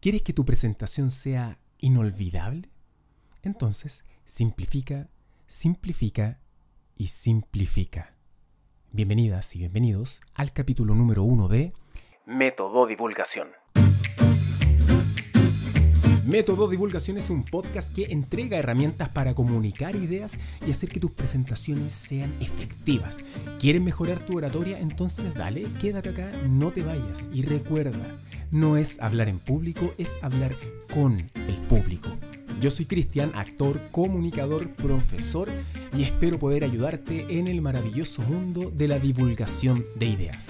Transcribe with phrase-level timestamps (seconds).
[0.00, 2.70] ¿Quieres que tu presentación sea inolvidable?
[3.42, 5.10] Entonces, simplifica,
[5.46, 6.38] simplifica
[6.96, 8.14] y simplifica.
[8.92, 11.74] Bienvenidas y bienvenidos al capítulo número uno de
[12.24, 13.59] Método Divulgación.
[16.30, 21.10] Método Divulgación es un podcast que entrega herramientas para comunicar ideas y hacer que tus
[21.10, 23.18] presentaciones sean efectivas.
[23.58, 24.78] ¿Quieres mejorar tu oratoria?
[24.78, 27.28] Entonces dale, quédate acá, no te vayas.
[27.32, 27.98] Y recuerda,
[28.52, 30.54] no es hablar en público, es hablar
[30.94, 32.10] con el público.
[32.60, 35.48] Yo soy Cristian, actor, comunicador, profesor
[35.98, 40.48] y espero poder ayudarte en el maravilloso mundo de la divulgación de ideas.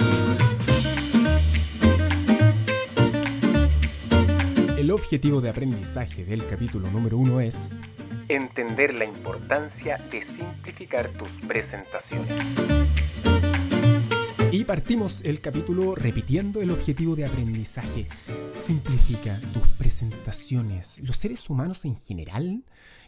[4.91, 7.79] El objetivo de aprendizaje del capítulo número uno es
[8.29, 12.43] entender la importancia de simplificar tus presentaciones.
[14.51, 18.09] Y partimos el capítulo repitiendo el objetivo de aprendizaje.
[18.59, 20.99] Simplifica tus presentaciones.
[21.05, 22.65] Los seres humanos en general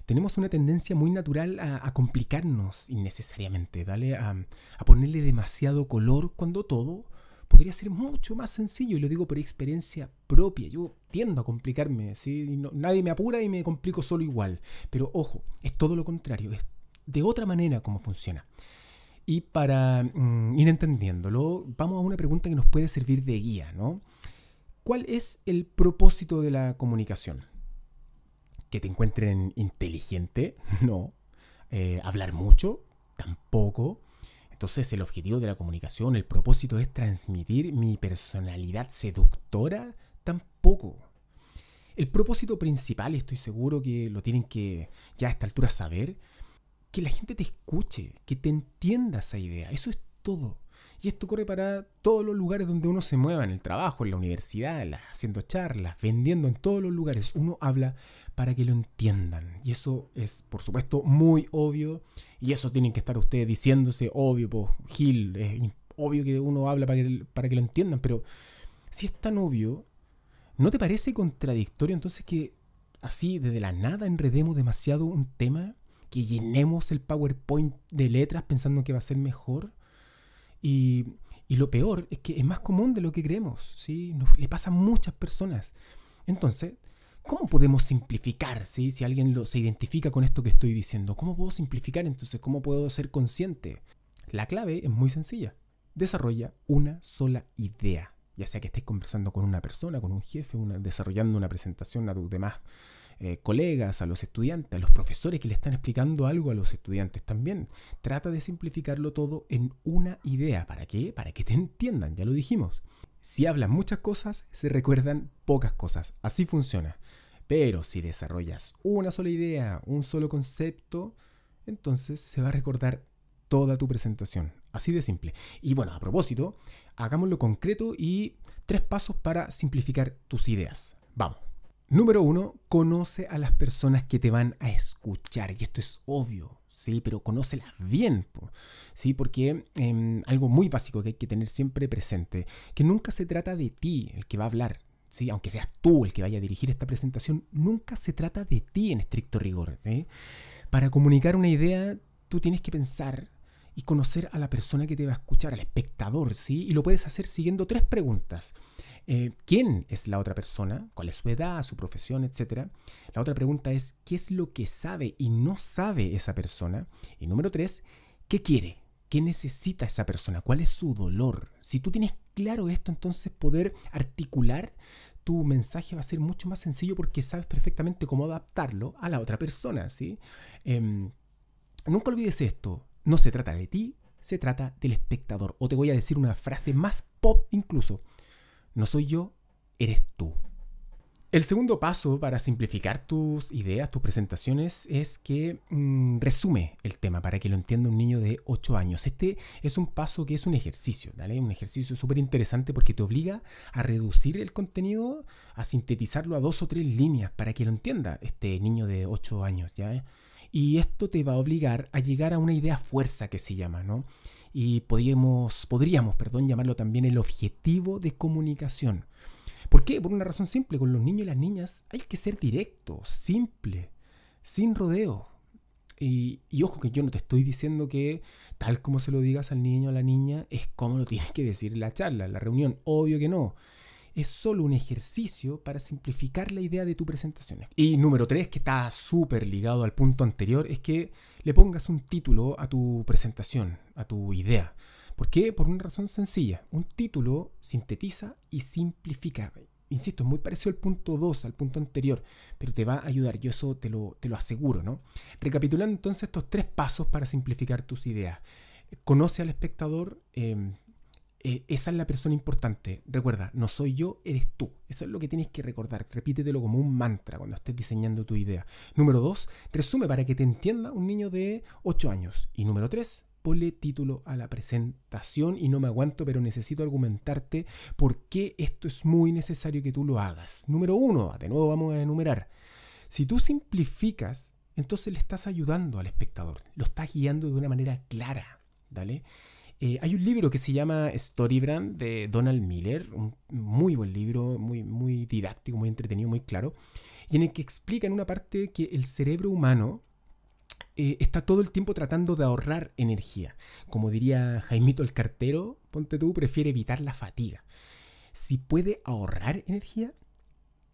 [0.06, 4.14] tenemos una tendencia muy natural a, complicarnos innecesariamente, ¿dale?
[4.14, 4.36] A,
[4.78, 7.06] a ponerle demasiado color cuando todo
[7.48, 10.68] podría ser mucho más sencillo, y lo digo por experiencia propia.
[10.68, 12.60] Yo tiendo a complicarme, ¿sí?
[12.72, 14.60] nadie me apura y me complico solo igual.
[14.90, 16.66] Pero ojo, es todo lo contrario, es
[17.06, 18.44] de otra manera como funciona.
[19.24, 23.72] Y para mm, ir entendiéndolo, vamos a una pregunta que nos puede servir de guía,
[23.72, 24.00] ¿no?
[24.82, 27.44] ¿Cuál es el propósito de la comunicación?
[28.70, 30.56] ¿Que te encuentren inteligente?
[30.80, 31.12] No.
[31.70, 32.84] Eh, ¿Hablar mucho?
[33.16, 34.00] Tampoco.
[34.50, 39.94] Entonces el objetivo de la comunicación, el propósito es transmitir mi personalidad seductora,
[40.24, 40.98] tampoco.
[41.96, 46.16] El propósito principal, estoy seguro que lo tienen que ya a esta altura saber,
[46.90, 49.70] que la gente te escuche, que te entienda esa idea.
[49.70, 50.58] Eso es todo.
[51.00, 54.12] Y esto corre para todos los lugares donde uno se mueva, en el trabajo, en
[54.12, 57.32] la universidad, haciendo charlas, vendiendo, en todos los lugares.
[57.34, 57.96] Uno habla
[58.34, 59.58] para que lo entiendan.
[59.64, 62.02] Y eso es, por supuesto, muy obvio.
[62.40, 66.86] Y eso tienen que estar ustedes diciéndose, obvio, pues, Gil, es obvio que uno habla
[66.86, 67.98] para que, para que lo entiendan.
[68.00, 68.22] Pero
[68.88, 69.84] si es tan obvio,
[70.62, 72.54] ¿no te parece contradictorio entonces que
[73.00, 75.74] así, desde la nada, enredemos demasiado un tema?
[76.08, 79.72] Que llenemos el PowerPoint de letras pensando que va a ser mejor.
[80.60, 81.06] Y,
[81.48, 84.14] lo peor es que es más común de lo que creemos, ¿sí?
[84.38, 85.74] le pasa a muchas personas.
[86.26, 86.74] Entonces,
[87.22, 88.90] ¿cómo podemos simplificar, ¿sí?
[88.90, 92.40] Si alguien se identifica con esto que estoy diciendo, ¿cómo puedo simplificar entonces?
[92.40, 93.82] ¿Cómo puedo ser consciente?
[94.30, 95.54] La clave es muy sencilla.
[95.94, 98.11] Desarrolla una sola idea.
[98.36, 102.14] Ya sea que estés conversando con una persona, con un jefe, desarrollando una presentación a
[102.14, 102.54] tus demás
[103.18, 106.72] eh, colegas, a los estudiantes, a los profesores que le están explicando algo a los
[106.72, 107.68] estudiantes también.
[108.00, 110.66] Trata de simplificarlo todo en una idea.
[110.66, 111.12] ¿Para qué?
[111.12, 112.82] Para que te entiendan, ya lo dijimos.
[113.20, 116.14] Si hablan muchas cosas, se recuerdan pocas cosas.
[116.22, 116.98] Así funciona.
[117.46, 121.14] Pero si desarrollas una sola idea, un solo concepto,
[121.66, 123.04] entonces se va a recordar
[123.46, 124.52] toda tu presentación.
[124.72, 125.34] Así de simple.
[125.60, 126.56] Y bueno, a propósito,
[126.96, 130.96] hagámoslo concreto y tres pasos para simplificar tus ideas.
[131.14, 131.38] Vamos.
[131.88, 135.50] Número uno, conoce a las personas que te van a escuchar.
[135.50, 137.02] Y esto es obvio, ¿sí?
[137.02, 138.26] Pero conócelas bien,
[138.94, 139.12] ¿sí?
[139.12, 143.56] Porque em, algo muy básico que hay que tener siempre presente, que nunca se trata
[143.56, 144.78] de ti el que va a hablar,
[145.10, 145.28] ¿sí?
[145.28, 148.92] Aunque seas tú el que vaya a dirigir esta presentación, nunca se trata de ti
[148.92, 149.78] en estricto rigor,
[150.70, 153.30] Para comunicar una idea, tú tienes que pensar
[153.74, 156.64] y conocer a la persona que te va a escuchar, al espectador, ¿sí?
[156.64, 158.54] Y lo puedes hacer siguiendo tres preguntas.
[159.06, 160.88] Eh, ¿Quién es la otra persona?
[160.94, 162.70] ¿Cuál es su edad, su profesión, etcétera?
[163.14, 166.86] La otra pregunta es ¿qué es lo que sabe y no sabe esa persona?
[167.18, 167.82] Y número tres,
[168.28, 168.78] ¿qué quiere?
[169.08, 170.40] ¿Qué necesita esa persona?
[170.40, 171.48] ¿Cuál es su dolor?
[171.60, 174.72] Si tú tienes claro esto, entonces poder articular
[175.24, 179.20] tu mensaje va a ser mucho más sencillo porque sabes perfectamente cómo adaptarlo a la
[179.20, 180.18] otra persona, ¿sí?
[180.64, 181.10] Em,
[181.86, 185.56] nunca olvides esto, no se trata de ti, se trata del espectador.
[185.58, 188.02] O te voy a decir una frase más pop incluso.
[188.74, 189.34] No soy yo,
[189.78, 190.34] eres tú.
[191.32, 197.22] El segundo paso para simplificar tus ideas, tus presentaciones, es que mm, resume el tema
[197.22, 199.06] para que lo entienda un niño de 8 años.
[199.06, 201.40] Este es un paso que es un ejercicio, ¿vale?
[201.40, 203.42] Un ejercicio súper interesante porque te obliga
[203.72, 205.24] a reducir el contenido,
[205.54, 209.42] a sintetizarlo a dos o tres líneas para que lo entienda este niño de 8
[209.42, 210.04] años, ¿ya?
[210.50, 213.82] Y esto te va a obligar a llegar a una idea fuerza que se llama,
[213.82, 214.04] ¿no?
[214.52, 219.06] Y podríamos, podríamos perdón, llamarlo también el objetivo de comunicación.
[219.72, 220.02] ¿Por qué?
[220.02, 223.88] Por una razón simple, con los niños y las niñas hay que ser directo, simple,
[224.42, 225.28] sin rodeo.
[225.98, 228.20] Y, ojo que yo no te estoy diciendo que
[228.58, 231.32] tal como se lo digas al niño o a la niña es como lo tienes
[231.32, 232.80] que decir en la charla, en la reunión.
[232.84, 233.54] Obvio que no.
[234.14, 237.60] Es solo un ejercicio para simplificar la idea de tu presentación.
[237.76, 241.12] Y número tres, que está súper ligado al punto anterior, es que
[241.42, 244.74] le pongas un título a tu presentación, a tu idea.
[245.16, 245.52] ¿Por qué?
[245.52, 246.64] Por una razón sencilla.
[246.70, 249.52] Un título sintetiza y simplifica.
[249.88, 252.22] Insisto, es muy parecido al punto 2, al punto anterior,
[252.56, 255.02] pero te va a ayudar, yo eso te lo, te lo aseguro, ¿no?
[255.38, 258.40] Recapitulando entonces estos tres pasos para simplificar tus ideas.
[259.04, 260.76] Conoce al espectador, em,
[261.44, 263.02] eh, esa es la persona importante.
[263.06, 264.70] Recuerda, no soy yo, eres tú.
[264.88, 266.06] Eso es lo que tienes que recordar.
[266.10, 268.66] Repítetelo como un mantra cuando estés diseñando tu idea.
[268.94, 272.48] Número dos, resume para que te entienda un niño de 8 años.
[272.54, 277.66] Y número tres, ponle título a la presentación y no me aguanto, pero necesito argumentarte
[277.96, 280.64] por qué esto es muy necesario que tú lo hagas.
[280.68, 282.48] Número uno, de nuevo vamos a enumerar.
[283.08, 288.02] Si tú simplificas, entonces le estás ayudando al espectador, lo estás guiando de una manera
[288.08, 288.60] clara.
[288.88, 289.22] ¿Dale?
[289.84, 294.56] Eh, hay un libro que se llama Storybrand de Donald Miller, un muy buen libro,
[294.56, 296.72] muy, muy didáctico, muy entretenido, muy claro,
[297.28, 300.04] y en el que explica en una parte que el cerebro humano
[300.94, 303.56] eh, está todo el tiempo tratando de ahorrar energía.
[303.88, 307.64] Como diría Jaimito el cartero, ponte tú, prefiere evitar la fatiga.
[308.30, 310.14] Si puede ahorrar energía,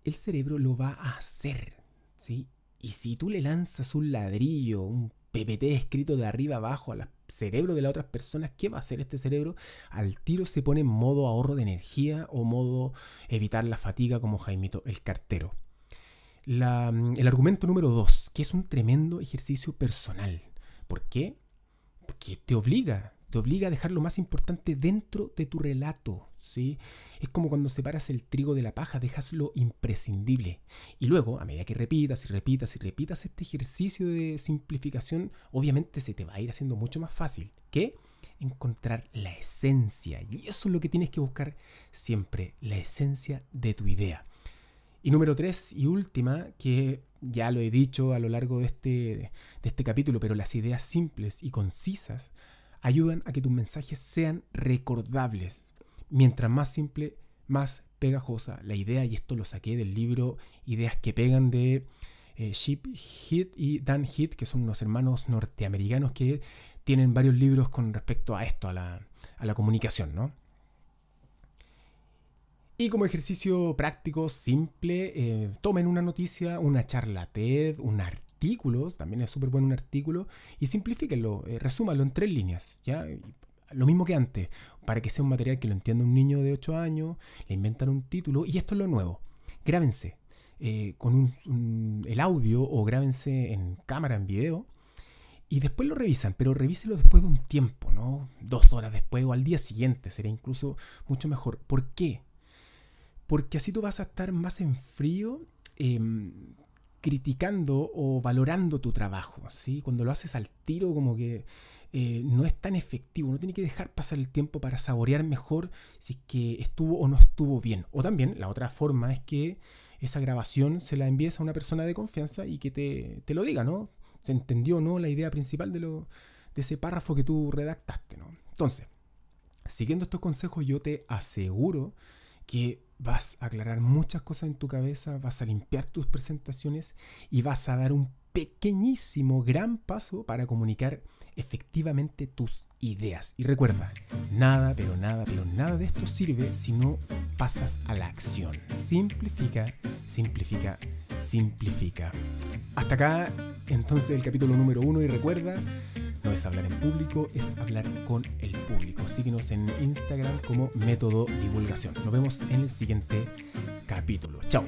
[0.04, 1.74] el cerebro lo va a hacer,
[2.16, 2.48] ¿sí?
[2.80, 7.74] Y si tú le lanzas un ladrillo, un PPT escrito de arriba abajo al cerebro
[7.74, 9.54] de las otras personas, ¿qué va a hacer este cerebro?
[9.90, 12.92] Al tiro se pone en modo ahorro de energía o modo
[13.28, 15.54] evitar la fatiga como Jaimito el cartero.
[16.46, 20.40] el argumento número dos, que es un tremendo ejercicio personal.
[20.86, 21.38] ¿Por qué?
[22.06, 26.27] Porque te obliga, te obliga a dejar lo más importante dentro de tu relato,
[27.20, 30.60] Es como cuando separas el trigo de la paja, dejas lo imprescindible.
[30.98, 36.00] Y luego, a medida que repitas y repitas y repitas este ejercicio de simplificación, obviamente
[36.00, 37.52] se te va a ir haciendo mucho más fácil.
[37.70, 37.94] ¿Qué?
[38.40, 40.22] Encontrar la esencia.
[40.22, 41.56] Y eso es lo que tienes que buscar
[41.90, 44.24] siempre, la esencia de tu idea.
[45.02, 48.90] Y número tres y última, que ya lo he dicho a lo largo de este,
[48.90, 49.30] de
[49.68, 52.30] este capítulo, pero las ideas simples y concisas
[52.80, 55.72] ayudan a que tus mensajes sean recordables.
[56.10, 57.16] Mientras más simple,
[57.46, 61.84] más pegajosa la idea, y esto lo saqué del libro Ideas que pegan de
[62.36, 66.40] eh, Chip Heath y Dan Heath, que son unos hermanos norteamericanos que
[66.84, 70.32] tienen varios libros con respecto a esto, a la, comunicación, ¿no?
[72.78, 78.28] Y como ejercicio práctico, simple, eh, tomen una noticia, una charla TED, un artículo
[78.96, 80.28] también es súper bueno un artículo,
[80.60, 83.04] y simplifíquenlo, eh, resúmalo en tres líneas, ¿ya?
[83.72, 84.48] Lo mismo que antes,
[84.86, 87.16] para que sea un material que lo entienda un niño de 8 años,
[87.48, 89.20] le inventan un título, y esto es lo nuevo,
[89.64, 90.16] grábense
[90.60, 91.32] eh, con
[92.06, 94.66] el audio o grábense en cámara, en video,
[95.48, 98.28] y después lo revisan, pero revíselo después de un tiempo, ¿no?
[98.40, 100.76] Dos horas después o al día siguiente, sería incluso
[101.06, 101.58] mucho mejor.
[101.58, 102.22] ¿Por qué?
[103.26, 105.42] Porque así tú vas a estar más en frío,
[105.76, 106.54] em,
[107.00, 109.42] criticando o valorando tu trabajo.
[109.50, 109.82] ¿sí?
[109.82, 111.44] Cuando lo haces al tiro como que
[111.92, 115.70] eh, no es tan efectivo, no tiene que dejar pasar el tiempo para saborear mejor
[115.98, 117.86] si es que estuvo o no estuvo bien.
[117.92, 119.58] O también la otra forma es que
[120.00, 123.42] esa grabación se la envíes a una persona de confianza y que te, te lo
[123.42, 123.90] diga, ¿no?
[124.22, 126.08] ¿Se entendió o no la idea principal de, lo,
[126.54, 128.30] de ese párrafo que tú redactaste, ¿no?
[128.50, 128.88] Entonces,
[129.64, 131.94] siguiendo estos consejos yo te aseguro
[132.46, 136.94] que vas a aclarar muchas cosas en tu cabeza, vas a limpiar tus presentaciones
[137.30, 141.02] y vas a dar un pequeñísimo, gran paso para comunicar
[141.36, 143.34] efectivamente tus ideas.
[143.36, 143.92] Y recuerda,
[144.32, 146.98] nada, pero nada, pero nada de esto sirve si no
[147.36, 148.56] pasas a la acción.
[148.76, 149.74] Simplifica,
[150.06, 150.78] simplifica,
[151.20, 152.12] simplifica.
[152.76, 153.32] Hasta acá,
[153.68, 155.60] entonces, el capítulo número uno y recuerda,
[156.28, 159.08] no es hablar en público, es hablar con el público.
[159.08, 161.94] Síguenos en Instagram como método divulgación.
[162.04, 163.24] Nos vemos en el siguiente
[163.86, 164.38] capítulo.
[164.46, 164.66] Chao.